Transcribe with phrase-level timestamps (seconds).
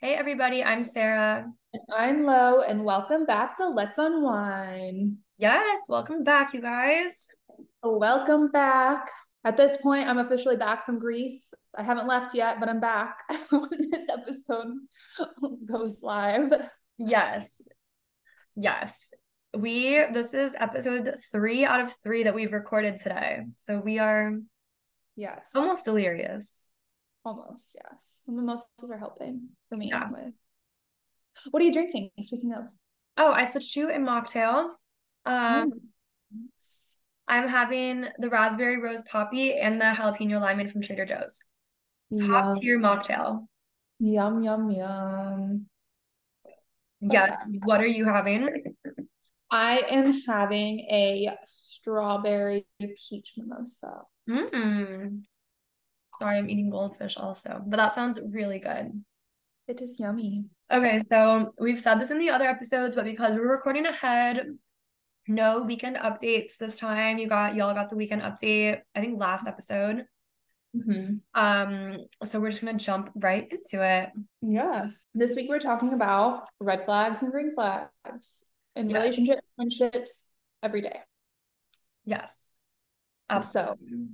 [0.00, 1.46] Hey, everybody, I'm Sarah.
[1.74, 5.18] And I'm Lo, and welcome back to Let's Unwind.
[5.36, 7.26] Yes, welcome back, you guys.
[7.82, 9.10] Welcome back.
[9.44, 11.52] At this point, I'm officially back from Greece.
[11.76, 13.18] I haven't left yet, but I'm back
[13.50, 14.68] when this episode
[15.66, 16.50] goes live.
[16.96, 17.68] Yes.
[18.56, 19.10] Yes.
[19.54, 23.40] We, this is episode three out of three that we've recorded today.
[23.56, 24.32] So we are
[25.16, 25.40] Yes.
[25.54, 26.69] almost delirious.
[27.24, 28.22] Almost, yes.
[28.26, 29.88] The mimosas are helping for me.
[29.88, 30.08] Yeah.
[30.10, 30.34] With...
[31.50, 32.10] What are you drinking?
[32.20, 32.64] Speaking of.
[33.16, 34.70] Oh, I switched to a mocktail.
[35.26, 35.72] Um.
[37.28, 41.44] I'm having the raspberry rose Poppi and the jalapeno lime from Trader Joe's.
[42.18, 43.46] Top Yum, tier mocktail.
[44.00, 45.66] yum, yum, yum.
[47.00, 47.36] Yes.
[47.46, 47.60] Okay.
[47.62, 48.74] What are you having?
[49.48, 54.02] I am having a strawberry peach mimosa.
[54.28, 55.22] Mm.
[56.18, 59.04] Sorry, I'm eating goldfish also, but that sounds really good.
[59.68, 60.44] It is yummy.
[60.72, 64.46] Okay, so we've said this in the other episodes, but because we're recording ahead,
[65.28, 67.18] no weekend updates this time.
[67.18, 70.06] You got y'all got the weekend update, I think last episode.
[70.76, 71.16] Mm-hmm.
[71.34, 74.10] Um, so we're just gonna jump right into it.
[74.42, 75.06] Yes.
[75.14, 78.42] This week we're talking about red flags and green flags
[78.76, 78.98] in Yeah.
[78.98, 80.30] relationships, friendships,
[80.62, 81.00] every day.
[82.04, 82.52] Yes.
[83.30, 84.08] So- Absolutely.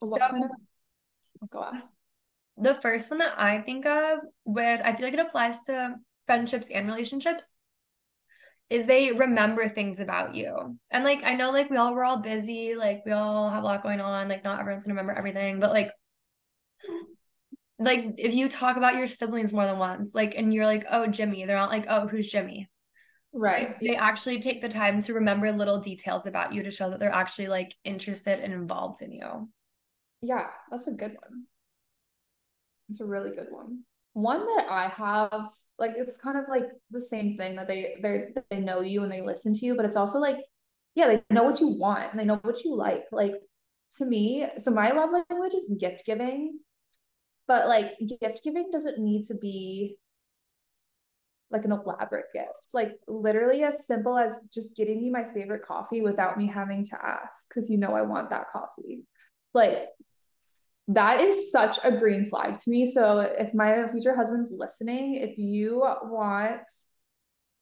[0.00, 0.50] What So- kind of
[1.42, 1.82] Oh go on.
[2.56, 6.70] The first one that I think of with I feel like it applies to friendships
[6.70, 7.52] and relationships
[8.70, 10.78] is they remember things about you.
[10.90, 13.66] And like I know like we all we're all busy, like we all have a
[13.66, 15.90] lot going on, like not everyone's gonna remember everything, but like
[17.78, 21.06] like if you talk about your siblings more than once, like and you're like, oh
[21.06, 22.70] Jimmy, they're not like, oh, who's Jimmy?
[23.32, 23.68] Right.
[23.70, 27.00] Like, they actually take the time to remember little details about you to show that
[27.00, 29.48] they're actually like interested and involved in you.
[30.22, 31.46] Yeah, that's a good one.
[32.88, 33.80] It's a really good one.
[34.14, 38.26] One that I have, like it's kind of like the same thing that they they
[38.50, 40.38] they know you and they listen to you, but it's also like,
[40.94, 43.04] yeah, they know what you want and they know what you like.
[43.10, 43.34] Like
[43.98, 46.58] to me, so my love language is gift giving,
[47.48, 49.98] but like gift giving doesn't need to be
[51.50, 52.48] like an elaborate gift.
[52.72, 57.04] Like literally as simple as just getting me my favorite coffee without me having to
[57.04, 59.04] ask because you know I want that coffee.
[59.54, 59.88] Like
[60.88, 62.86] that is such a green flag to me.
[62.86, 66.62] So if my future husband's listening, if you want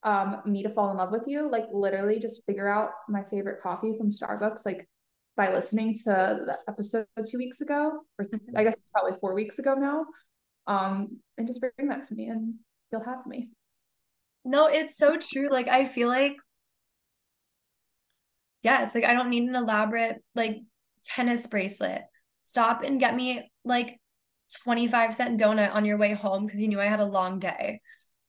[0.02, 3.60] um me to fall in love with you, like literally just figure out my favorite
[3.60, 4.88] coffee from Starbucks, like
[5.36, 9.58] by listening to the episode two weeks ago, or I guess it's probably four weeks
[9.58, 10.06] ago now.
[10.66, 12.54] Um, and just bring that to me and
[12.92, 13.50] you'll have me.
[14.44, 15.48] No, it's so true.
[15.50, 16.36] Like I feel like
[18.62, 20.60] yes, like I don't need an elaborate like
[21.04, 22.02] tennis bracelet.
[22.44, 24.00] Stop and get me like
[24.64, 27.80] 25 cent donut on your way home because you knew I had a long day.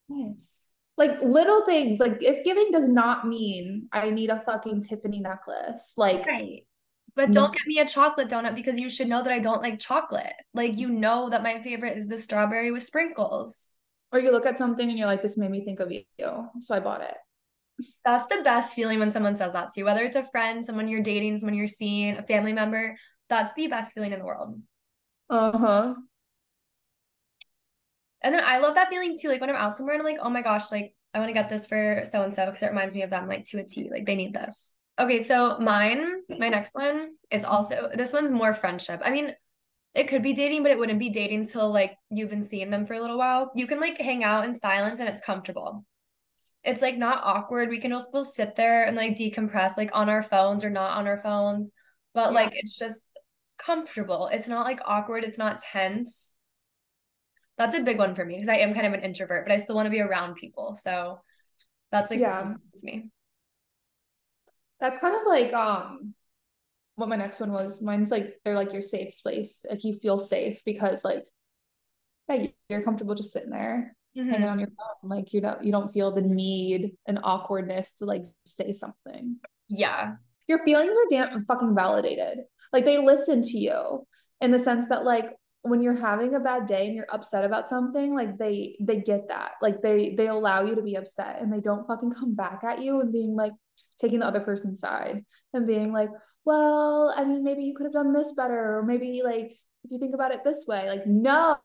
[0.09, 0.66] Nice.
[0.98, 5.94] Like little things, like if giving does not mean I need a fucking Tiffany necklace.
[5.98, 6.66] Like Right.
[7.16, 7.34] But mm.
[7.34, 10.34] don't get me a chocolate donut because you should know that I don't like chocolate.
[10.53, 13.76] Like you know that my favorite is the strawberry with sprinkles.
[14.12, 16.03] or you look at something and you're like, this made me think of you.
[16.59, 17.16] So I bought it.
[18.06, 20.88] That's the best feeling when someone says that to you, whether it's a friend, someone
[20.88, 22.97] you're dating, someone you're seeing, a family member.
[23.30, 24.59] That's the best feeling in the world.
[25.30, 25.96] Uh-huh.
[28.24, 29.30] And then I love that feeling too.
[29.30, 31.34] Like when I'm out somewhere and I'm like, oh my gosh, like I want to
[31.34, 33.64] get this for so and so because it reminds me of them like to a
[33.64, 33.90] T.
[33.90, 34.74] Like they need this.
[35.00, 39.02] Okay, so mine, my next one is also this one's more friendship.
[39.03, 39.34] I mean,
[39.94, 42.86] it could be dating, but it wouldn't be dating till like you've been seeing them
[42.86, 43.52] for a little while.
[43.56, 45.86] You can like hang out in silence and it's comfortable.
[46.64, 47.70] It's like not awkward.
[47.70, 50.98] We can just both sit there and like decompress, like on our phones or not
[50.98, 51.72] on our phones,
[52.14, 52.36] but Yeah.
[52.36, 53.08] like it's just
[53.58, 54.28] comfortable.
[54.32, 55.24] It's not like awkward.
[55.24, 56.34] It's not tense.
[57.58, 59.58] That's a big one for me because I am kind of an introvert, but I
[59.58, 60.76] still want to be around people.
[60.76, 61.20] So
[61.92, 62.56] that's like Yeah.
[62.74, 63.10] it's me.
[64.80, 66.14] That's kind of like um
[66.96, 67.82] what my next one was.
[67.82, 69.66] Mine's like they're like your safe space.
[69.70, 71.26] Like you feel safe because like
[72.30, 74.52] yeah, you're comfortable just sitting there hanging Mhm.
[74.52, 75.09] on your phone.
[75.09, 79.38] Like you don't you don't feel the need and awkwardness to like say something.
[79.68, 80.16] Yeah.
[80.47, 82.40] your feelings are damn fucking validated.
[82.74, 84.06] Like they listen to you
[84.41, 87.70] in the sense that like when you're having a bad day and you're upset about
[87.70, 89.52] something, like they they get that.
[89.62, 92.82] Like they they allow you to be upset and they don't fucking come back at
[92.82, 93.53] you and being like
[93.97, 96.09] taking the other person's side and being like,
[96.44, 99.52] well, I mean, maybe you could have done this better, or maybe like
[99.85, 101.59] if you think about it this way, like no,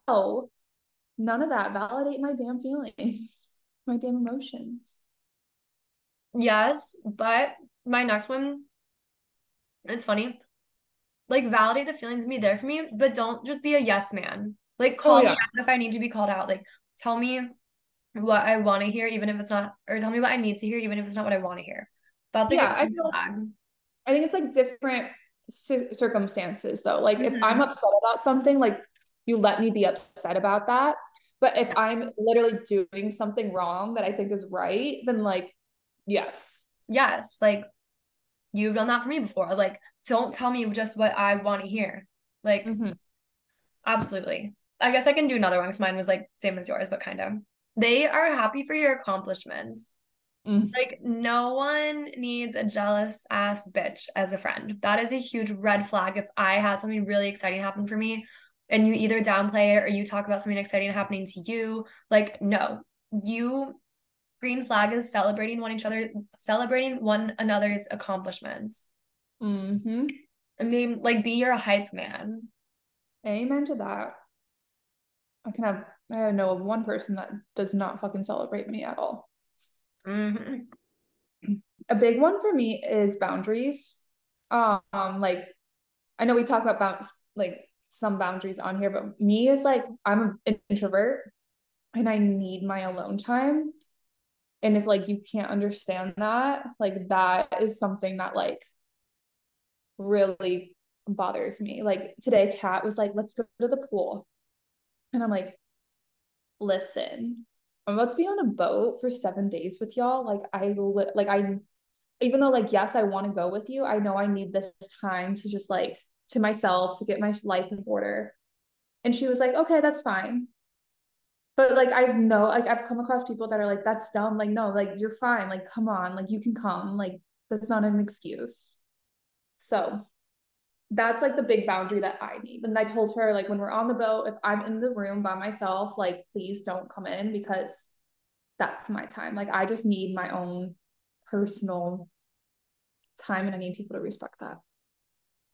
[1.19, 1.73] none of that.
[1.73, 3.49] Validate my damn feelings,
[3.87, 4.93] my damn emotions.
[6.39, 7.55] Yes, but
[7.85, 8.65] my next one,
[9.85, 10.41] it's funny.
[11.29, 14.13] Like validate the feelings and be there for me, but don't just be a yes
[14.13, 14.57] man.
[14.79, 16.49] Like call Oh, me out if I need to be called out.
[16.49, 16.65] Like
[16.99, 17.49] tell me
[18.13, 20.59] what I want to hear, even if it's not, or tell me what I need
[20.59, 21.89] to hear, even if it's not what I want to hear.
[22.33, 23.11] That's like yeah, I, feel,
[24.07, 25.09] I think it's like different
[25.49, 27.01] circumstances though.
[27.01, 27.37] Like mm-hmm.
[27.37, 28.81] if I'm upset about something, like
[29.25, 30.97] you let me be upset about that.
[31.41, 35.55] But if I'm literally doing something wrong that I think is right, then like,
[36.07, 36.65] yes.
[36.89, 37.39] Yes.
[37.41, 37.65] Like
[38.53, 39.55] you've done that for me before.
[39.55, 39.79] Like,
[40.09, 42.07] don't tell me just what I want to hear.
[42.43, 42.93] Like, mm-hmm.
[43.87, 44.55] absolutely.
[44.81, 47.01] I guess I can do another one because mine was like same as yours, but
[47.01, 47.33] kind of.
[47.77, 49.93] They are happy for your accomplishments.
[50.47, 50.73] Mm.
[50.73, 54.77] Like, no one needs a jealous ass bitch as a friend.
[54.81, 56.17] That is a huge red flag.
[56.17, 58.25] If I had something really exciting happen for me
[58.69, 62.41] and you either downplay it or you talk about something exciting happening to you, like,
[62.41, 62.81] no,
[63.25, 63.81] you
[64.41, 68.89] green flag is celebrating one each other, celebrating one another's accomplishments.
[69.43, 70.07] Mm-hmm.
[70.61, 72.49] I mean, like, be your hype man.
[73.27, 74.15] Amen to that.
[75.45, 78.99] I can have I know of one person that does not fucking celebrate me at
[78.99, 79.29] all.
[80.07, 81.55] Mm-hmm.
[81.89, 83.95] A big one for me is boundaries.
[84.51, 84.81] Um,
[85.19, 85.45] like
[86.19, 87.61] I know we talk about bounds like
[87.99, 91.33] some boundaries on here, but me is like I'm an introvert
[91.95, 93.71] and I need my alone time.
[94.63, 98.63] And if like you can't understand that, like that is something that like
[99.99, 100.75] really
[101.07, 101.83] bothers me.
[101.83, 104.27] Like today, Kat was like, let's go to the pool.
[105.13, 105.57] And I'm like,
[106.61, 107.47] listen,
[107.87, 110.25] I'm about to be on a boat for seven days with y'all.
[110.25, 111.59] Like I li- like I
[112.21, 114.73] even though like yes, I want to go with you, I know I need this
[115.01, 115.99] time to just like
[116.31, 118.35] to myself to get my life in order.
[119.05, 120.49] And she was like, okay, that's fine.
[121.57, 124.37] But like I know, like I've come across people that are like, that's dumb.
[124.37, 125.49] Like, no, like you're fine.
[125.49, 126.97] Like, come on, like you can come.
[126.97, 128.73] Like, that's not an excuse.
[129.59, 130.07] So
[130.91, 132.65] that's like the big boundary that I need.
[132.65, 135.23] And I told her, like, when we're on the boat, if I'm in the room
[135.23, 137.89] by myself, like, please don't come in because
[138.59, 139.35] that's my time.
[139.35, 140.75] Like, I just need my own
[141.27, 142.09] personal
[143.19, 144.59] time and I need people to respect that.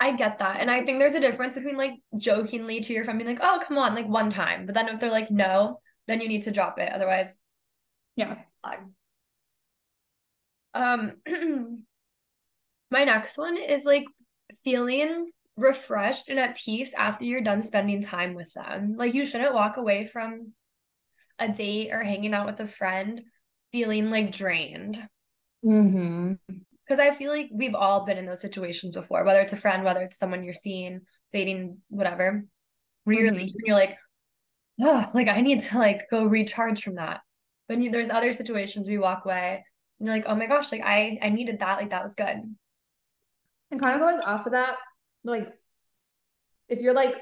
[0.03, 0.57] I get that.
[0.59, 3.63] And I think there's a difference between like jokingly to your friend being like, oh,
[3.65, 4.67] come on, like one time.
[4.67, 5.79] But then if they're like, no,
[6.09, 6.93] then you need to drop it.
[6.93, 7.37] Otherwise,
[8.17, 8.39] yeah.
[10.75, 11.13] Um,
[12.91, 14.07] my next one is like
[14.65, 18.97] feeling refreshed and at peace after you're done spending time with them.
[18.97, 20.53] Like you shouldn't walk away from
[21.39, 23.23] a date or hanging out with a friend
[23.71, 25.01] feeling like drained.
[25.65, 26.33] Mm-hmm.
[26.93, 29.83] Because I feel like we've all been in those situations before, whether it's a friend,
[29.83, 31.01] whether it's someone you're seeing,
[31.33, 32.45] dating, whatever.
[33.05, 33.47] Where you're, mm-hmm.
[33.65, 33.97] you're like,
[34.79, 37.23] oh, like I need to like go recharge from that.
[37.67, 39.65] But there's other situations we walk away
[39.99, 42.27] and you're like, oh my gosh, like I I needed that, like that was good.
[43.71, 44.77] And kind of going off of that,
[45.25, 45.49] like
[46.69, 47.15] if you're like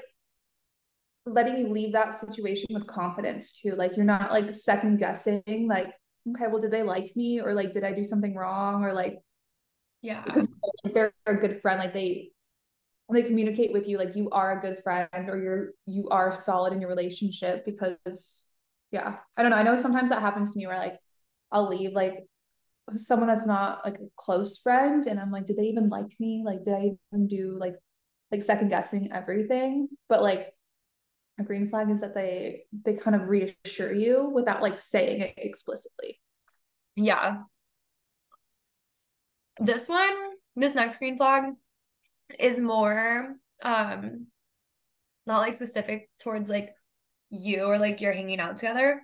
[1.25, 5.93] letting you leave that situation with confidence too, like you're not like second guessing, like,
[6.29, 7.39] okay, well, did they like me?
[7.39, 8.83] Or like, did I do something wrong?
[8.83, 9.19] Or like,
[10.01, 10.47] yeah, because
[10.83, 12.31] like, they're a good friend, like they
[13.11, 16.71] they communicate with you like you are a good friend or you're you are solid
[16.71, 18.45] in your relationship because
[18.91, 20.97] yeah i don't know i know sometimes that happens to me where like
[21.51, 22.19] i'll leave like
[22.97, 26.43] someone that's not like a close friend and I'm like, did they even like me?
[26.45, 27.75] Like, did I even do like
[28.31, 29.89] like second guessing everything?
[30.09, 30.53] But like
[31.39, 35.33] a green flag is that they they kind of reassure you without like saying it
[35.37, 36.19] explicitly.
[36.95, 37.43] Yeah.
[39.59, 40.13] This one,
[40.55, 41.53] this next green flag
[42.39, 44.27] is more um
[45.25, 46.73] not like specific towards like
[47.29, 49.01] you or like you're hanging out together.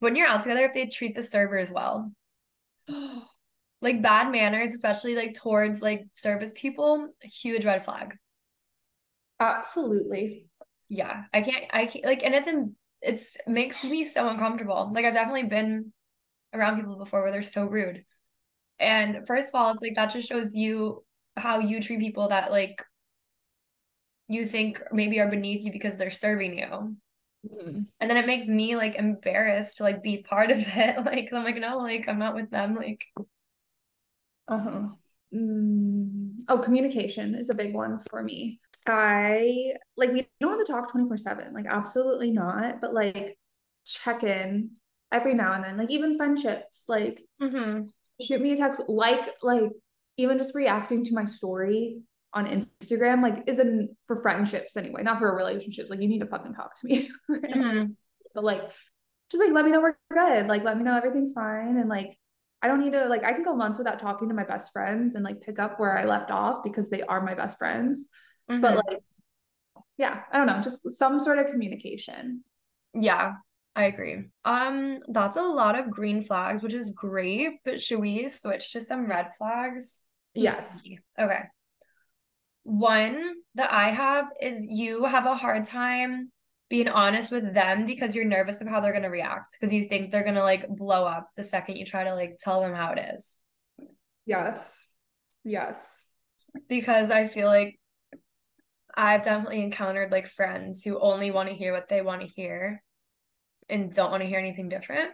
[0.00, 2.12] When you're out together, if they treat the servers well,
[3.82, 8.16] like bad manners, especially like towards like service people, huge red flag.
[9.38, 10.46] Absolutely.
[10.88, 11.24] Yeah.
[11.32, 14.90] I can't I can't like and it's in it's makes me so uncomfortable.
[14.94, 15.92] Like I've definitely been
[16.52, 18.04] around people before where they're so rude.
[18.80, 21.04] And first of all, it's like that just shows you
[21.36, 22.82] how you treat people that like
[24.28, 26.96] you think maybe are beneath you because they're serving you.
[27.46, 27.82] Mm-hmm.
[28.00, 31.04] And then it makes me like embarrassed to like be part of it.
[31.04, 32.74] Like I'm like, no, like I'm not with them.
[32.74, 33.04] Like
[34.48, 34.88] uh-huh.
[35.32, 36.40] Mm.
[36.48, 38.60] Oh, communication is a big one for me.
[38.86, 43.38] I like we don't have to talk 24-7, like absolutely not, but like
[43.84, 44.70] check in
[45.12, 47.82] every now and then, like even friendships, like mm-hmm.
[48.22, 49.70] Shoot me a text, like like
[50.16, 52.00] even just reacting to my story
[52.32, 55.90] on Instagram, like isn't for friendships anyway, not for relationships.
[55.90, 57.10] Like you need to fucking talk to me.
[57.30, 57.92] mm-hmm.
[58.34, 58.70] But like
[59.30, 60.46] just like let me know we're good.
[60.46, 61.76] Like let me know everything's fine.
[61.76, 62.18] And like
[62.62, 65.14] I don't need to like I can go months without talking to my best friends
[65.14, 68.08] and like pick up where I left off because they are my best friends.
[68.50, 68.60] Mm-hmm.
[68.60, 68.98] But like
[69.96, 72.44] yeah, I don't know, just some sort of communication.
[72.94, 73.34] Yeah.
[73.76, 74.24] I agree.
[74.44, 78.80] Um, that's a lot of green flags, which is great, but should we switch to
[78.80, 80.04] some red flags?
[80.34, 80.82] Yes.
[81.18, 81.42] Okay.
[82.64, 86.30] One that I have is you have a hard time
[86.68, 89.84] being honest with them because you're nervous of how they're going to react because you
[89.84, 92.74] think they're going to like blow up the second you try to like tell them
[92.74, 93.38] how it is.
[94.26, 94.86] Yes.
[95.44, 96.04] Yes.
[96.68, 97.78] Because I feel like
[98.94, 102.82] I've definitely encountered like friends who only want to hear what they want to hear
[103.70, 105.10] and don't want to hear anything different.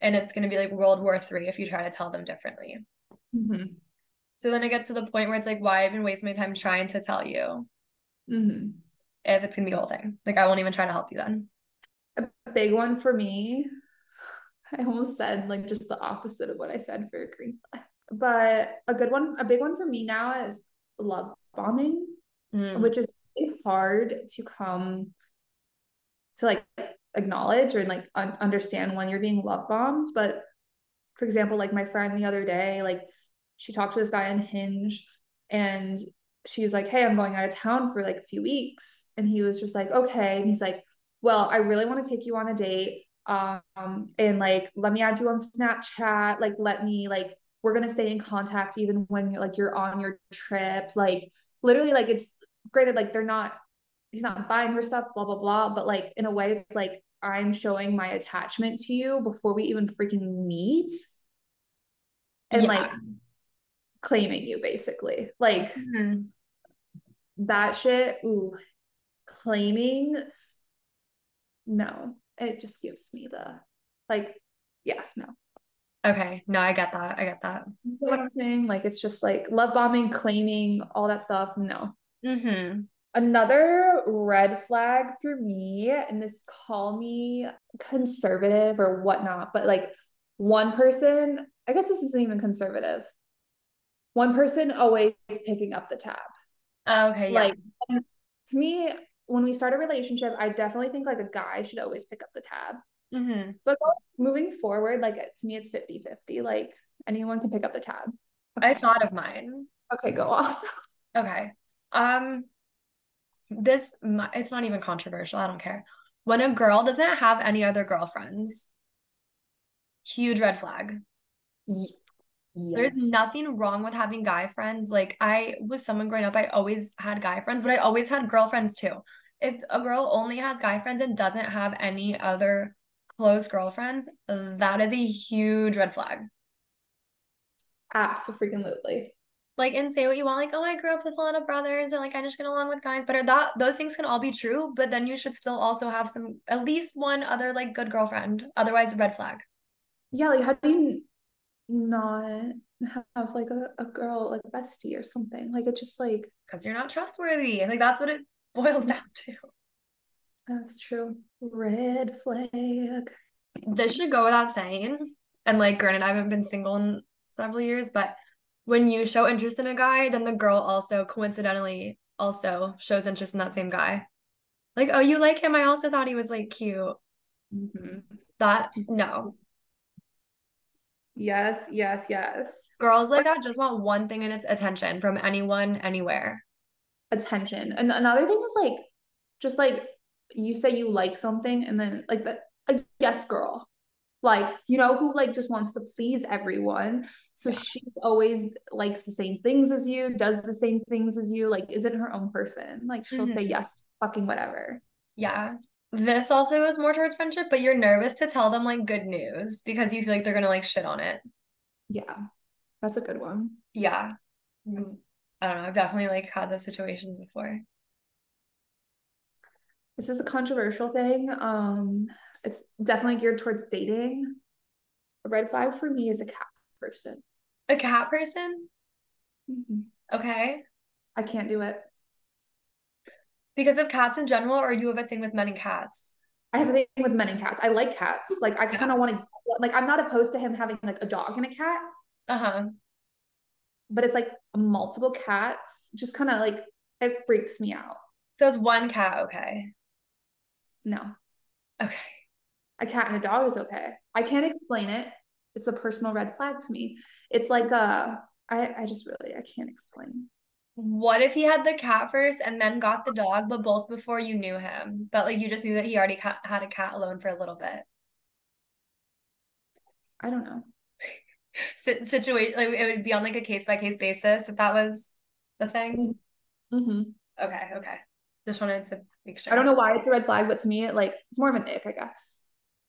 [0.00, 2.24] And it's going to be like World War Three if you try to tell them
[2.24, 2.78] differently.
[3.34, 3.74] Mm-hmm.
[4.36, 6.54] So then it gets to the point where it's like, why even waste my time
[6.54, 7.66] trying to tell you
[8.30, 8.68] Mm-hmm.
[9.24, 10.18] if it's going to be a whole thing?
[10.24, 11.48] Like, I won't even try to help you then.
[12.18, 13.66] A big one for me.
[14.78, 17.84] I almost said like just the opposite of what I said for green flag.
[18.12, 20.62] But a good one, a big one for me now is
[20.98, 22.06] love bombing,
[22.54, 22.80] Mm.
[22.80, 25.08] which is really hard to come
[26.38, 26.64] to like
[27.14, 30.08] acknowledge or like un- understand when you're being love bombed.
[30.14, 30.42] But
[31.14, 33.02] for example, like my friend the other day, like
[33.56, 35.06] she talked to this guy on Hinge
[35.50, 35.98] and
[36.46, 39.06] she was like, Hey, I'm going out of town for like a few weeks.
[39.16, 40.38] And he was just like, Okay.
[40.38, 40.82] And he's like,
[41.22, 43.04] Well, I really want to take you on a date.
[43.26, 43.60] Um,
[44.18, 46.40] and like, let me add you on Snapchat.
[46.40, 50.00] Like, let me, like, we're gonna stay in contact even when you're like you're on
[50.00, 50.92] your trip.
[50.96, 51.30] Like,
[51.62, 52.30] literally, like, it's
[52.72, 53.54] granted, like, they're not,
[54.10, 55.68] he's not buying her stuff, blah, blah, blah.
[55.70, 59.64] But like, in a way, it's like, I'm showing my attachment to you before we
[59.64, 60.92] even freaking meet
[62.50, 62.68] and Yeah.
[62.68, 62.90] like
[64.00, 65.30] claiming you basically.
[65.40, 66.28] Like Mhm.
[67.38, 68.56] that shit, ooh,
[69.26, 70.16] claiming
[71.66, 73.60] no, it just gives me the
[74.08, 74.40] like,
[74.84, 75.26] yeah, no.
[76.06, 76.44] Okay.
[76.46, 77.18] No, I get that.
[77.18, 77.64] I get that.
[77.84, 78.66] You know what I'm saying?
[78.66, 81.58] Like it's just like love bombing, claiming, all that stuff.
[81.58, 81.94] No.
[82.24, 82.82] Mm-hmm.
[83.14, 87.46] Another red flag for me, and this call me
[87.78, 89.90] conservative or whatnot, but like
[90.36, 93.04] one person, I guess this isn't even conservative.
[94.12, 95.14] One person always
[95.46, 96.16] picking up the tab.
[96.88, 97.32] Okay.
[97.32, 97.40] Yeah.
[97.40, 98.90] Like to me,
[99.26, 102.30] when we start a relationship, I definitely think like a guy should always pick up
[102.34, 102.76] the tab.
[103.14, 103.50] mm-hmm.
[103.64, 103.78] But
[104.18, 106.40] moving forward, like to me, it's 50 50.
[106.40, 106.72] Like
[107.06, 108.10] anyone can pick up the tab.
[108.60, 109.66] I thought of mine.
[109.92, 110.62] Okay, go off.
[111.16, 111.52] Okay.
[111.92, 112.44] Um,
[113.50, 113.94] this
[114.34, 115.38] it's not even controversial.
[115.38, 115.84] I don't care.
[116.24, 118.66] When a girl doesn't have any other girlfriends,
[120.06, 121.00] huge red flag.
[122.54, 124.90] There's nothing wrong with having guy friends.
[124.90, 128.28] Like I was someone growing up, I always had guy friends, but I always had
[128.28, 129.02] girlfriends too.
[129.40, 132.74] If a girl only has guy friends and doesn't have any other
[133.16, 136.18] close girlfriends, that is a huge red flag.
[137.94, 139.14] Absolutely.
[139.58, 141.44] Like and say what you want, like, oh, I grew up with a lot of
[141.46, 143.24] brothers, or like I just get along with guys better.
[143.24, 146.40] That those things can all be true, but then you should still also have some
[146.48, 148.46] at least one other like good girlfriend.
[148.56, 149.40] Otherwise, red flag.
[150.12, 151.02] Yeah, like how do you
[151.68, 152.52] not
[153.16, 155.52] have like a, a girl like a bestie or something?
[155.52, 157.62] Like it's just like Because you're not trustworthy.
[157.66, 158.20] Like that's what it
[158.54, 159.34] boils down to.
[160.46, 161.16] that's true.
[161.42, 163.10] Red flag.
[163.66, 164.98] this should go without saying.
[165.44, 168.14] And like, granted, I haven't been single in several years, but
[168.68, 173.32] when you show interest in a guy, then the girl also coincidentally also shows interest
[173.32, 174.06] in that same guy.
[174.76, 175.54] Like, oh, you like him?
[175.54, 176.94] I also thought he was like cute.
[177.50, 178.02] Mhm.
[178.38, 179.36] That no.
[181.14, 182.68] Yes, yes, yes.
[182.78, 186.44] Girls like that just want one thing and it's attention from anyone, anywhere.
[187.10, 187.72] Attention.
[187.72, 188.78] And another thing is like
[189.40, 189.88] just like
[190.34, 193.66] you say you like something and then like the a yes girl.
[194.22, 197.08] Like, you know, who like just wants to please everyone.
[197.34, 201.48] So she always likes the same things as you, does the same things as you,
[201.48, 202.82] like isn't her own person.
[202.88, 203.50] Like she'll say Mhm.
[203.50, 204.82] yes to fucking whatever.
[205.14, 205.54] Yeah.
[205.92, 209.62] This also is more towards friendship, but you're nervous to tell them like good news
[209.64, 211.20] because you feel like they're gonna like shit on it.
[211.88, 212.16] Yeah.
[212.82, 213.58] That's a good one.
[213.72, 214.14] Yeah.
[214.66, 214.96] 'Cause,
[215.40, 215.68] I don't know.
[215.68, 217.60] I've definitely like had those situations before.
[219.96, 221.30] This is a controversial thing.
[221.30, 222.08] Um,
[222.44, 224.36] it's definitely geared towards dating.
[225.24, 226.46] A red flag for me is a cat
[226.80, 227.22] person.
[227.68, 228.68] A cat person?
[229.50, 229.84] Mhm.
[230.12, 230.62] Okay.
[231.16, 231.80] I can't do it.
[233.56, 236.16] Because of cats in general, or you have a thing with men and cats?
[236.52, 237.60] I have a thing with men and cats.
[237.62, 238.34] I like cats.
[238.40, 239.26] Like I kind of want to
[239.58, 241.80] like I'm not opposed to him having like a dog and a cat,
[242.28, 242.64] Uh-huh.
[243.90, 245.90] but it's like multiple cats.
[245.94, 246.64] Just kind of like
[247.00, 247.96] it freaks me out.
[248.34, 249.72] So it's one cat, okay.
[250.84, 251.00] No.
[251.82, 251.96] Okay.
[252.80, 253.92] A cat and a dog is okay.
[254.14, 255.08] I can't explain it.
[255.54, 256.98] It's a personal red flag to me.
[257.30, 258.16] It's like uh
[258.48, 260.28] I I just really I can't explain.
[260.74, 264.20] What if he had the cat first and then got the dog, but both before
[264.20, 265.08] you knew him?
[265.10, 267.38] But like you just knew that he already ca- had a cat alone for a
[267.38, 267.82] little bit.
[270.20, 270.62] I don't know.
[271.86, 274.74] S- situation like it would be on like a case by case basis if that
[274.74, 275.12] was
[275.58, 276.14] the thing.
[276.72, 277.02] Mm-hmm.
[277.44, 277.96] Okay, okay.
[278.46, 279.52] Just wanted to make sure.
[279.52, 281.50] I don't know why it's a red flag, but to me, it like it's more
[281.50, 282.40] of an ick, I guess.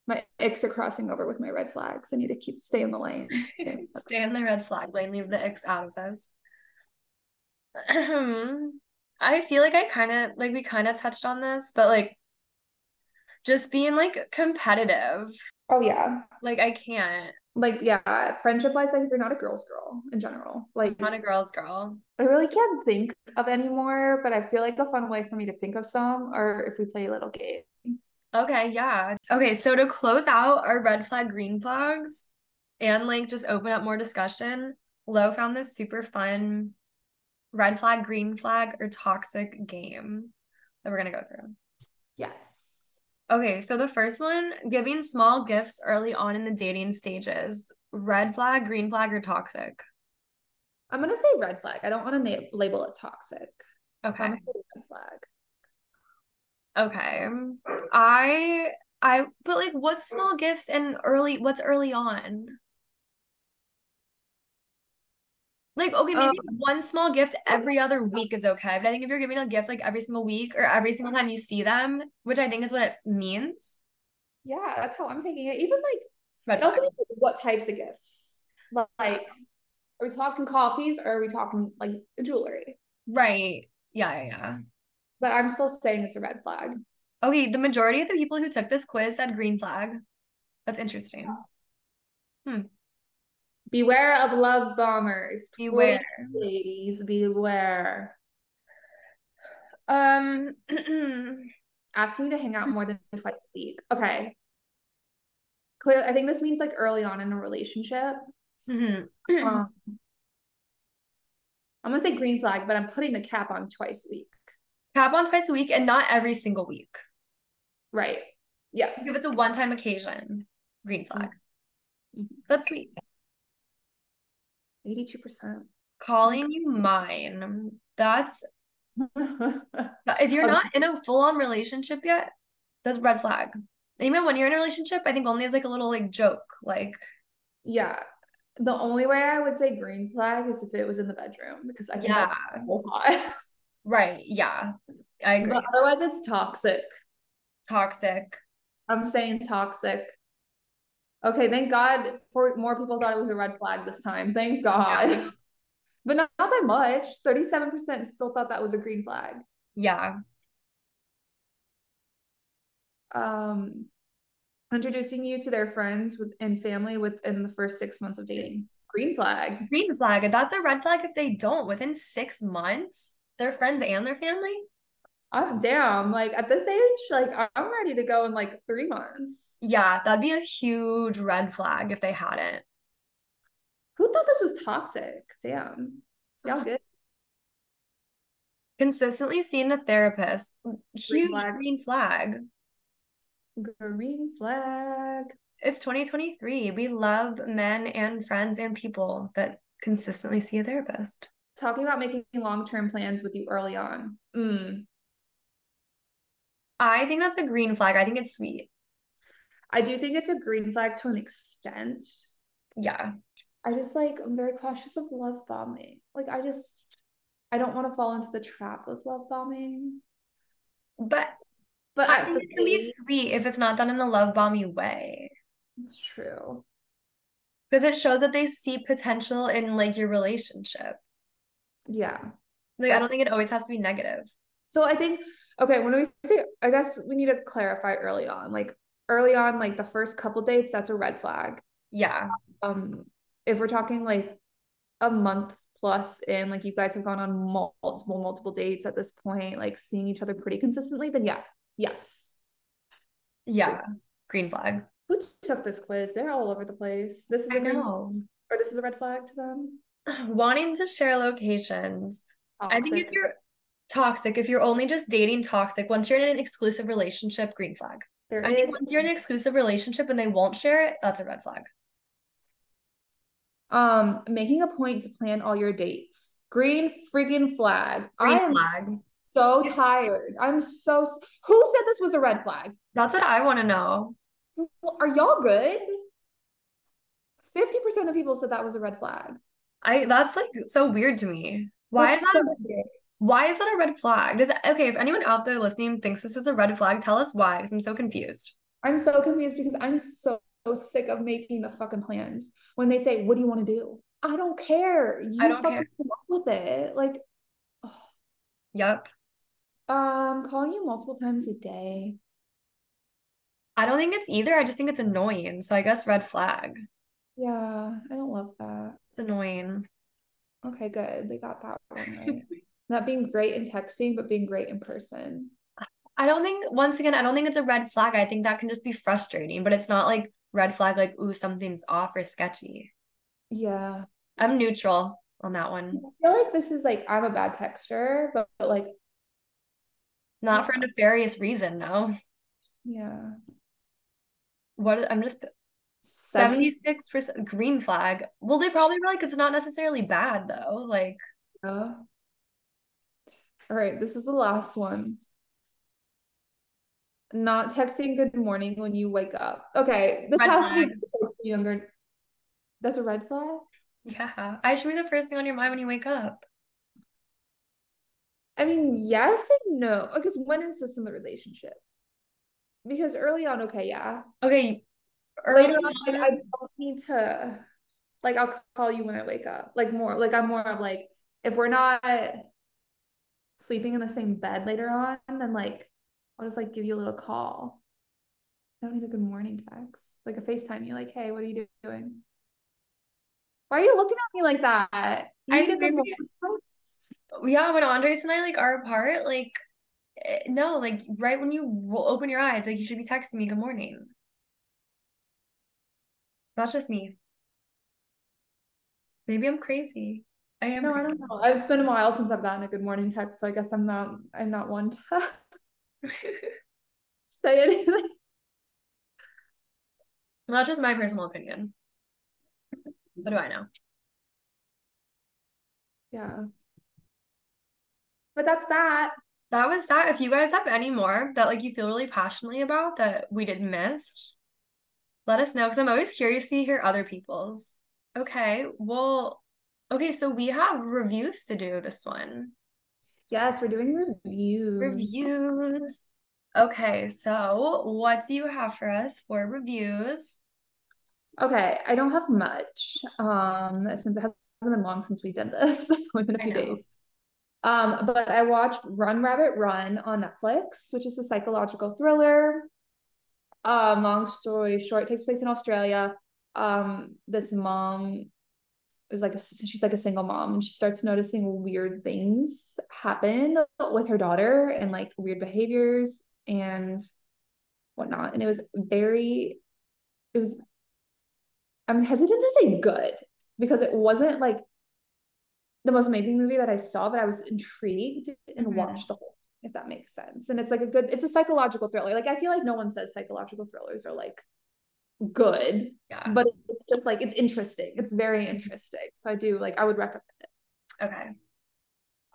[0.09, 2.09] My icks are crossing over with my red flags.
[2.11, 3.27] I need to keep stay in the lane.
[3.59, 6.29] Stay- Stay in the red flag lane, leave the X out of this.
[9.21, 12.17] I feel like I kind of like we kind of touched on this, but like
[13.45, 15.29] just being like competitive.
[15.69, 17.31] oh yeah, Like I can't.
[17.55, 17.99] like yeah,
[18.41, 21.19] friendship wise, like if you're not a girl's girl in general, like I'm not a
[21.19, 21.97] girl's girl.
[22.17, 24.21] I really can't think of any more.
[24.23, 26.79] But I feel like a fun way for me to think of some, or if
[26.79, 27.61] we play a little game.
[28.33, 29.17] Okay, yeah.
[29.31, 32.25] Okay, so to close out our red flag, green flags,
[32.79, 34.75] and like just open up more discussion,
[35.07, 36.71] Lo found this super fun
[37.51, 40.29] red flag, green flag, or toxic game
[40.83, 41.55] that we're gonna go through.
[42.15, 42.45] Yes.
[43.31, 47.71] Okay, so the first one, giving small gifts early on in the dating stages.
[47.91, 49.81] Red flag, green flag, or toxic?
[50.91, 51.79] I'm gonna say red flag.
[51.83, 53.49] I don't want to na- label it toxic.
[54.05, 54.23] Okay.
[54.23, 55.19] I'm gonna say red flag.
[56.79, 57.27] Okay.
[57.91, 58.69] I
[59.01, 62.59] I but like what's small gifts and early what's early on?
[65.75, 68.79] Like okay, maybe Um, one small gift every other week is okay.
[68.81, 71.13] But I think if you're giving a gift like every single week or every single
[71.13, 73.77] time you see them, which I think is what it means,
[74.43, 75.59] Yeah, that's how I'm taking it.
[75.59, 75.79] Even
[76.49, 78.41] like also means what types of gifts.
[78.97, 79.29] Like,
[80.01, 81.91] are we talking coffees or are we talking like
[82.23, 82.77] jewelry?
[83.07, 83.69] Right.
[83.93, 84.57] Yeah, yeah, yeah.
[85.19, 86.71] But I'm still saying it's a red flag.
[87.21, 89.89] Okay, the majority of the people who took this quiz said green flag.
[90.65, 91.35] That's interesting.
[92.47, 92.61] Hmm.
[93.69, 95.49] Beware of love bombers.
[95.53, 96.01] Please, Beware.
[96.33, 98.15] ladies, beware.
[99.87, 100.55] Um
[101.95, 103.79] Ask me to hang out more than twice a week.
[103.91, 104.35] Okay.
[105.79, 106.03] Clear.
[106.03, 108.15] I think this means like early on in a relationship.
[108.69, 109.03] Mm-hmm.
[109.45, 109.69] Um,
[111.83, 114.27] I'm gonna say green flag, but I'm putting the cap on twice a week.
[114.99, 116.93] Cap on twice a week and not every single week.
[117.93, 118.17] Right.
[118.73, 118.89] Yeah.
[118.97, 120.45] If it's a one-time occasion,
[120.85, 121.29] green flag.
[122.17, 122.27] Mhm.
[122.43, 122.89] So that's sweet.
[124.85, 125.67] 82%.
[125.99, 127.79] Calling you mine.
[127.95, 128.43] That's
[130.19, 132.31] if you're not in a full-on relationship yet,
[132.83, 133.51] that's red flag.
[133.53, 136.09] And even when you're in a relationship, I think only as like a little like
[136.09, 136.57] joke.
[136.61, 136.91] Like
[137.63, 138.03] Yeah.
[138.57, 141.67] The only way I would say green flag is if it was in the bedroom
[141.67, 143.33] because I think yeah, that's so hot.
[143.89, 144.21] Right.
[144.25, 144.73] Yeah.
[145.25, 145.53] I agree.
[145.53, 146.83] But otherwise, it's toxic.
[147.67, 148.37] Toxic.
[148.87, 150.05] I'm saying toxic.
[151.25, 154.33] Okay, thank God for more people thought it was a red flag this time.
[154.33, 155.09] Thank God.
[155.09, 155.29] Yeah.
[156.05, 157.05] But not, not by much.
[157.27, 159.35] 37% still thought that was a green flag.
[159.75, 160.15] Yeah.
[163.13, 163.87] Um,
[164.73, 168.69] introducing you to their friends with and family within the first six months of dating.
[168.87, 169.69] Green flag.
[169.69, 170.31] Green flag.
[170.31, 173.17] That's a red flag if they don't within six months.
[173.39, 174.53] Their friends and their family.
[175.31, 176.11] I'm damn.
[176.11, 179.55] Like at this age, like I'm ready to go in like three months.
[179.61, 182.63] Yeah, that'd be a huge red flag if they hadn't.
[183.97, 185.23] Who thought this was toxic?
[185.43, 186.01] Damn.
[186.45, 186.79] Y'all good?
[188.77, 190.55] Consistently seeing a therapist.
[190.93, 191.55] Huge flag.
[191.55, 192.35] green flag.
[193.77, 195.25] Green flag.
[195.61, 196.71] It's 2023.
[196.71, 201.27] We love men and friends and people that consistently see a therapist.
[201.59, 204.17] Talking about making long-term plans with you early on.
[204.35, 204.85] Mm.
[206.79, 207.95] I think that's a green flag.
[207.97, 208.69] I think it's sweet.
[209.69, 212.03] I do think it's a green flag to an extent.
[212.77, 213.11] Yeah.
[213.65, 215.99] I just like I'm very cautious of love bombing.
[216.15, 216.83] Like I just
[217.51, 220.01] I don't want to fall into the trap of love bombing.
[220.97, 221.27] But
[221.95, 224.73] But I think it can be sweet if it's not done in a love bomby
[224.73, 225.29] way.
[225.83, 226.63] it's true.
[227.69, 230.95] Because it shows that they see potential in like your relationship.
[231.89, 232.19] Yeah.
[232.77, 234.31] Like I don't think it always has to be negative.
[234.67, 235.19] So I think
[235.59, 238.53] okay, when we say I guess we need to clarify early on.
[238.53, 238.75] Like
[239.09, 241.59] early on, like the first couple dates, that's a red flag.
[241.91, 242.29] Yeah.
[242.61, 243.05] Um,
[243.45, 244.37] if we're talking like
[245.01, 249.11] a month plus in, like you guys have gone on multiple, multiple dates at this
[249.11, 251.41] point, like seeing each other pretty consistently, then yeah,
[251.75, 252.33] yes.
[253.45, 253.81] Yeah.
[254.29, 254.83] Green flag.
[255.07, 256.13] Who took this quiz?
[256.13, 257.25] They're all over the place.
[257.27, 258.13] This is I a know.
[258.51, 259.79] or this is a red flag to them.
[260.27, 262.23] Wanting to share locations.
[262.59, 263.33] I think if you're
[263.91, 267.99] toxic, if you're only just dating toxic, once you're in an exclusive relationship, green flag.
[268.29, 271.19] There I think once you're in an exclusive relationship and they won't share it, that's
[271.19, 271.63] a red flag.
[273.71, 276.35] um making a point to plan all your dates.
[276.51, 278.09] Green freaking flag.
[278.17, 278.99] Green I am flag.
[279.35, 280.33] so tired.
[280.39, 281.05] I'm so.
[281.45, 282.71] Who said this was a red flag?
[282.95, 284.15] That's what I want to know.
[284.55, 285.79] Well, Are y'all good?
[287.55, 289.33] 50% of people said that was a red flag.
[289.83, 291.69] I that's like so weird to me.
[291.89, 292.31] Why is that?
[292.33, 292.83] so a-
[293.19, 294.37] why is that a red flag?
[294.37, 294.87] Does okay?
[294.87, 297.57] If anyone out there listening thinks this is a red flag, tell us why.
[297.57, 298.53] Because I'm so confused.
[298.83, 302.51] I'm so confused because I'm so, so sick of making the fucking plans.
[302.75, 305.21] When they say, "What do you want to do?" I don't care.
[305.21, 305.87] You don't fucking care.
[305.97, 306.95] come up with it.
[306.95, 307.17] Like,
[308.73, 309.07] Yep.
[309.87, 312.15] um, calling you multiple times a day.
[313.77, 314.55] I don't think it's either.
[314.55, 315.61] I just think it's annoying.
[315.61, 316.77] So I guess red flag.
[317.39, 318.95] Yeah, I don't love that.
[319.11, 319.87] It's annoying.
[320.65, 321.29] Okay, good.
[321.29, 322.43] They got that one right.
[322.89, 325.51] Not being great in texting, but being great in person.
[326.17, 328.13] I don't think once again, I don't think it's a red flag.
[328.13, 331.31] I think that can just be frustrating, but it's not like red flag like, ooh,
[331.33, 332.91] something's off or sketchy.
[333.49, 334.03] Yeah.
[334.37, 335.95] I'm neutral on that one.
[335.95, 338.87] I feel like this is like I'm a bad texter, but, but like,
[340.41, 342.13] Not for a nefarious reason though.
[342.83, 343.31] yeah.
[344.75, 345.45] What I'm just
[346.31, 348.25] Seventy- 76% green flag.
[348.39, 350.75] Well, they probably were like, it's not necessarily bad though.
[350.75, 351.17] Like,
[351.63, 351.93] uh, Yeah.
[353.71, 355.17] All right, this is the last one.
[357.33, 359.65] Not texting good morning when you wake up.
[359.75, 360.99] Okay, this Red has to be flag.
[361.41, 361.93] to younger.
[362.81, 363.59] That's a red flag?
[364.03, 366.43] yeah, I should be the first thing on your mind when you wake up.
[368.57, 370.09] I mean, yes and no.
[370.13, 371.73] Because when is this in the relationship?
[372.87, 374.23] Because early on, okay, yeah.
[374.41, 374.83] Okay,
[375.45, 377.59] early Later on, like, I don't need to,
[378.23, 379.73] like, I'll call you when I wake up.
[379.75, 381.09] Like, more, like, I'm more of like,
[381.43, 382.03] if we're not
[383.61, 385.89] sleeping in the same bed later on, then like,
[386.37, 387.81] I'll just like give you a little call.
[388.81, 391.47] I don't need a good morning text, like a FaceTime you, like, hey, what are
[391.47, 392.21] you doing?
[393.67, 395.33] Why are you looking at me like that?
[395.45, 397.13] You I need a good morning text.
[397.45, 399.51] yeah, when Andres and I like are apart, like
[400.25, 403.45] eh, no, like right when you open your eyes, like you should be texting me
[403.45, 404.07] good morning.
[406.59, 407.15] That's just me.
[409.29, 410.25] Maybe I'm crazy.
[410.61, 410.83] I am.
[410.83, 411.39] No, I don't know.
[411.45, 413.85] It's been a while since I've gotten a good morning text, so I guess I'm
[413.85, 414.17] not.
[414.33, 414.97] I'm not one to
[417.29, 418.09] say anything.
[420.49, 421.73] That's just my personal opinion.
[423.15, 423.65] What do I know?
[426.11, 426.43] Yeah.
[428.35, 429.11] But that's that.
[429.51, 430.09] That was that.
[430.09, 433.45] If you guys have any more that like you feel really passionately about that we
[433.45, 434.35] didn't miss,
[435.29, 437.75] let us know because I'm always curious to hear other people's.
[438.17, 439.43] Okay, well,
[439.91, 442.53] okay, so we have reviews to do this one.
[443.29, 444.81] Yes, we're doing reviews.
[444.81, 446.07] Reviews.
[446.57, 450.39] Okay, so what do you have for us for reviews?
[451.39, 452.97] Okay, I don't have much.
[453.19, 455.91] Um, since it hasn't been long since we did this.
[455.91, 456.87] It's only been a I few days.
[457.63, 462.63] Um, but I watched Run Rabbit Run on Netflix, which is a psychological thriller.
[463.63, 466.15] Um, long story short, it takes place in Australia.
[466.55, 468.31] Um, this mom
[469.11, 473.57] is like a she's like a single mom and she starts noticing weird things happen
[473.91, 477.01] with her daughter and like weird behaviors and
[477.95, 478.33] whatnot.
[478.33, 479.57] And it was very
[480.33, 480.59] it was
[481.87, 483.13] I'm hesitant to say good
[483.57, 484.59] because it wasn't like
[485.85, 488.73] the most amazing movie that I saw, but I was intrigued and Mhm.
[488.75, 490.49] watched the whole, if that makes sense.
[490.49, 492.13] And it's like a good, it's a psychological thriller.
[492.13, 494.41] Like I feel like no one says psychological thrillers are like
[495.33, 496.29] good, Yeah.
[496.33, 497.93] but it's just like it's interesting.
[497.97, 499.09] It's very interesting.
[499.15, 501.03] So I do like I would recommend it.
[501.03, 501.29] Okay.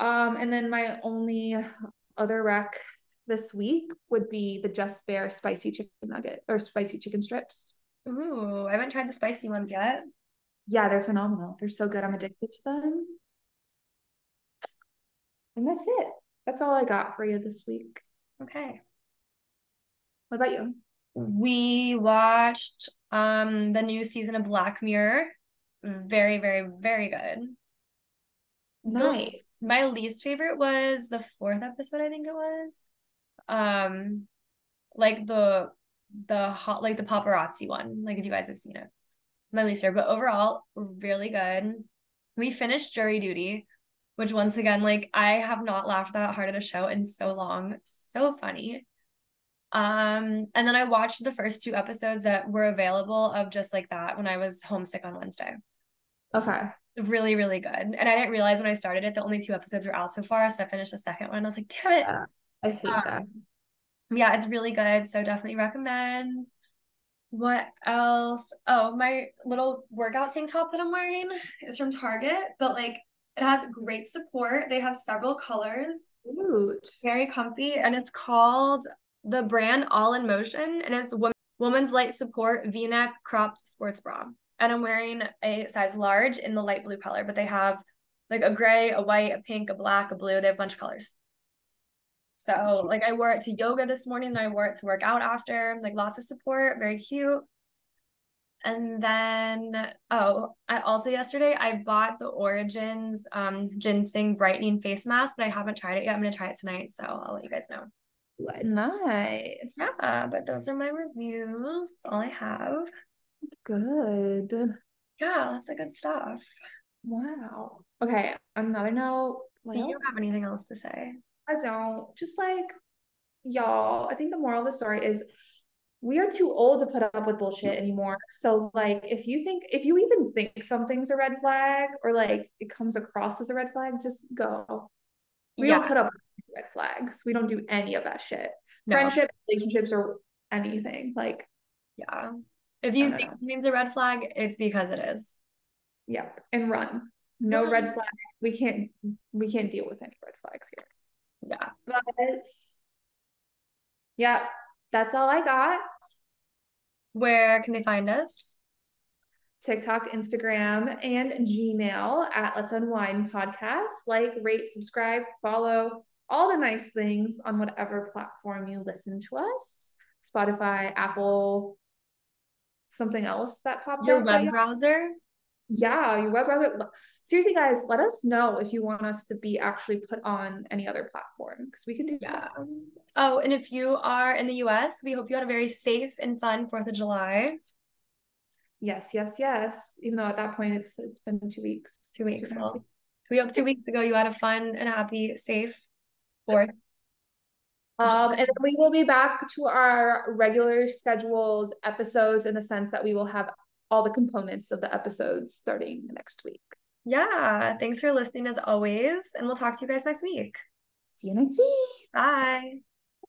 [0.00, 1.56] Um, and then my only
[2.16, 2.78] other rec
[3.26, 7.74] this week would be the Just Bare spicy chicken nugget or spicy chicken strips.
[8.08, 10.02] Ooh, I haven't tried the spicy ones yet.
[10.66, 11.56] Yeah, they're phenomenal.
[11.58, 12.04] They're so good.
[12.04, 13.06] I'm addicted to them.
[15.56, 16.06] And that's it.
[16.46, 18.00] That's all I got for you this week.
[18.42, 18.80] Okay.
[20.28, 20.74] What about you?
[21.14, 25.26] We watched um the new season of Black Mirror.
[25.82, 27.54] Very, very, very good.
[28.84, 29.42] Nice.
[29.60, 32.84] My least favorite was the fourth episode, I think it was.
[33.48, 34.26] Um,
[34.94, 35.70] like the
[36.26, 38.04] the hot like the paparazzi one.
[38.04, 38.88] Like if you guys have seen it.
[39.52, 41.84] My least favorite, but overall, really good.
[42.36, 43.66] We finished jury duty,
[44.16, 47.32] which once again, like I have not laughed that hard at a show in so
[47.34, 47.76] long.
[47.84, 48.86] So funny.
[49.72, 53.88] Um, and then I watched the first two episodes that were available of just like
[53.90, 55.54] that when I was homesick on Wednesday
[56.34, 56.60] Okay.
[56.96, 59.86] really really good and i didn't realize when i started it the only two episodes
[59.86, 61.98] were out so far so i finished the second one i was like damn it
[62.08, 62.24] Yeah.
[62.64, 63.06] I hate that.
[63.18, 63.28] Um,
[64.14, 66.46] yeah it's really good so definitely recommend
[67.30, 71.28] what else oh my little workout tank top that i'm wearing
[71.62, 72.96] is from target but like
[73.36, 74.66] It has great support.
[74.68, 76.10] They have several colors.
[76.22, 76.88] Cute.
[77.02, 77.74] Very comfy.
[77.74, 78.86] And it's called
[79.24, 80.82] the brand All in Motion.
[80.84, 81.12] And it's
[81.58, 84.24] woman's light support v-neck cropped sports bra.
[84.60, 87.82] And I'm wearing a size large in the light blue color, but they have
[88.30, 90.40] like a gray, a white, a pink, a black, a blue.
[90.40, 91.14] They have a bunch of colors.
[92.36, 95.02] So like I wore it to yoga this morning and I wore it to work
[95.02, 95.78] out after.
[95.82, 97.42] Like lots of support, very cute.
[98.64, 105.34] And then, oh, at Ulta yesterday, I bought the Origins um, ginseng brightening face mask,
[105.36, 106.14] but I haven't tried it yet.
[106.14, 106.90] I'm going to try it tonight.
[106.90, 107.84] So I'll let you guys know.
[108.64, 109.74] Nice.
[109.78, 112.00] Yeah, but those are my reviews.
[112.06, 112.88] All I have.
[113.64, 114.52] Good.
[115.20, 116.40] Yeah, that's a good stuff.
[117.04, 117.80] Wow.
[118.02, 118.34] Okay.
[118.56, 119.42] Another note.
[119.70, 121.12] Do you have anything else to say?
[121.48, 122.16] I don't.
[122.16, 122.72] Just like,
[123.44, 125.22] y'all, I think the moral of the story is
[126.04, 128.18] we are too old to put up with bullshit anymore.
[128.28, 132.50] So like if you think if you even think something's a red flag or like
[132.60, 134.90] it comes across as a red flag, just go.
[135.56, 135.78] We yeah.
[135.78, 136.10] don't put up
[136.54, 137.22] red flags.
[137.24, 138.50] We don't do any of that shit.
[138.86, 138.96] No.
[138.96, 140.18] Friendships, relationships, or
[140.52, 141.14] anything.
[141.16, 141.48] Like
[141.96, 142.32] yeah.
[142.82, 143.36] If you think know.
[143.38, 145.38] something's a red flag, it's because it is.
[146.08, 146.38] Yep.
[146.52, 147.08] And run.
[147.40, 148.06] No red flag.
[148.42, 148.90] We can't
[149.32, 150.86] we can't deal with any red flags here.
[151.48, 151.70] Yeah.
[151.86, 152.44] But
[154.18, 154.44] yeah,
[154.92, 155.80] that's all I got.
[157.14, 158.58] Where can they find us?
[159.64, 164.04] TikTok, Instagram, and Gmail at Let's Unwind Podcast.
[164.06, 169.94] Like, rate, subscribe, follow, all the nice things on whatever platform you listen to us.
[170.22, 171.78] Spotify, Apple,
[172.88, 174.26] something else that popped Your up.
[174.26, 175.10] Your web browser?
[175.68, 176.90] Yeah, your web browser.
[177.24, 180.86] Seriously, guys, let us know if you want us to be actually put on any
[180.86, 182.48] other platform because we can do yeah.
[182.56, 182.66] That.
[183.16, 186.14] Oh, and if you are in the US, we hope you had a very safe
[186.18, 187.56] and fun 4th of July.
[188.80, 189.80] Yes, yes, yes.
[190.02, 191.98] Even though at that point it's it's been two weeks.
[192.14, 192.50] Two weeks.
[192.50, 192.84] Two well,
[193.30, 195.80] we hope two weeks ago you had a fun and happy, safe
[196.46, 196.70] fourth.
[197.98, 203.04] Um, and we will be back to our regular scheduled episodes in the sense that
[203.04, 203.50] we will have
[203.94, 206.60] all the components of the episodes starting next week.
[207.04, 207.76] Yeah.
[207.76, 209.22] Thanks for listening as always.
[209.36, 210.56] And we'll talk to you guys next week.
[211.18, 212.08] See you next week.
[212.12, 212.93] Bye.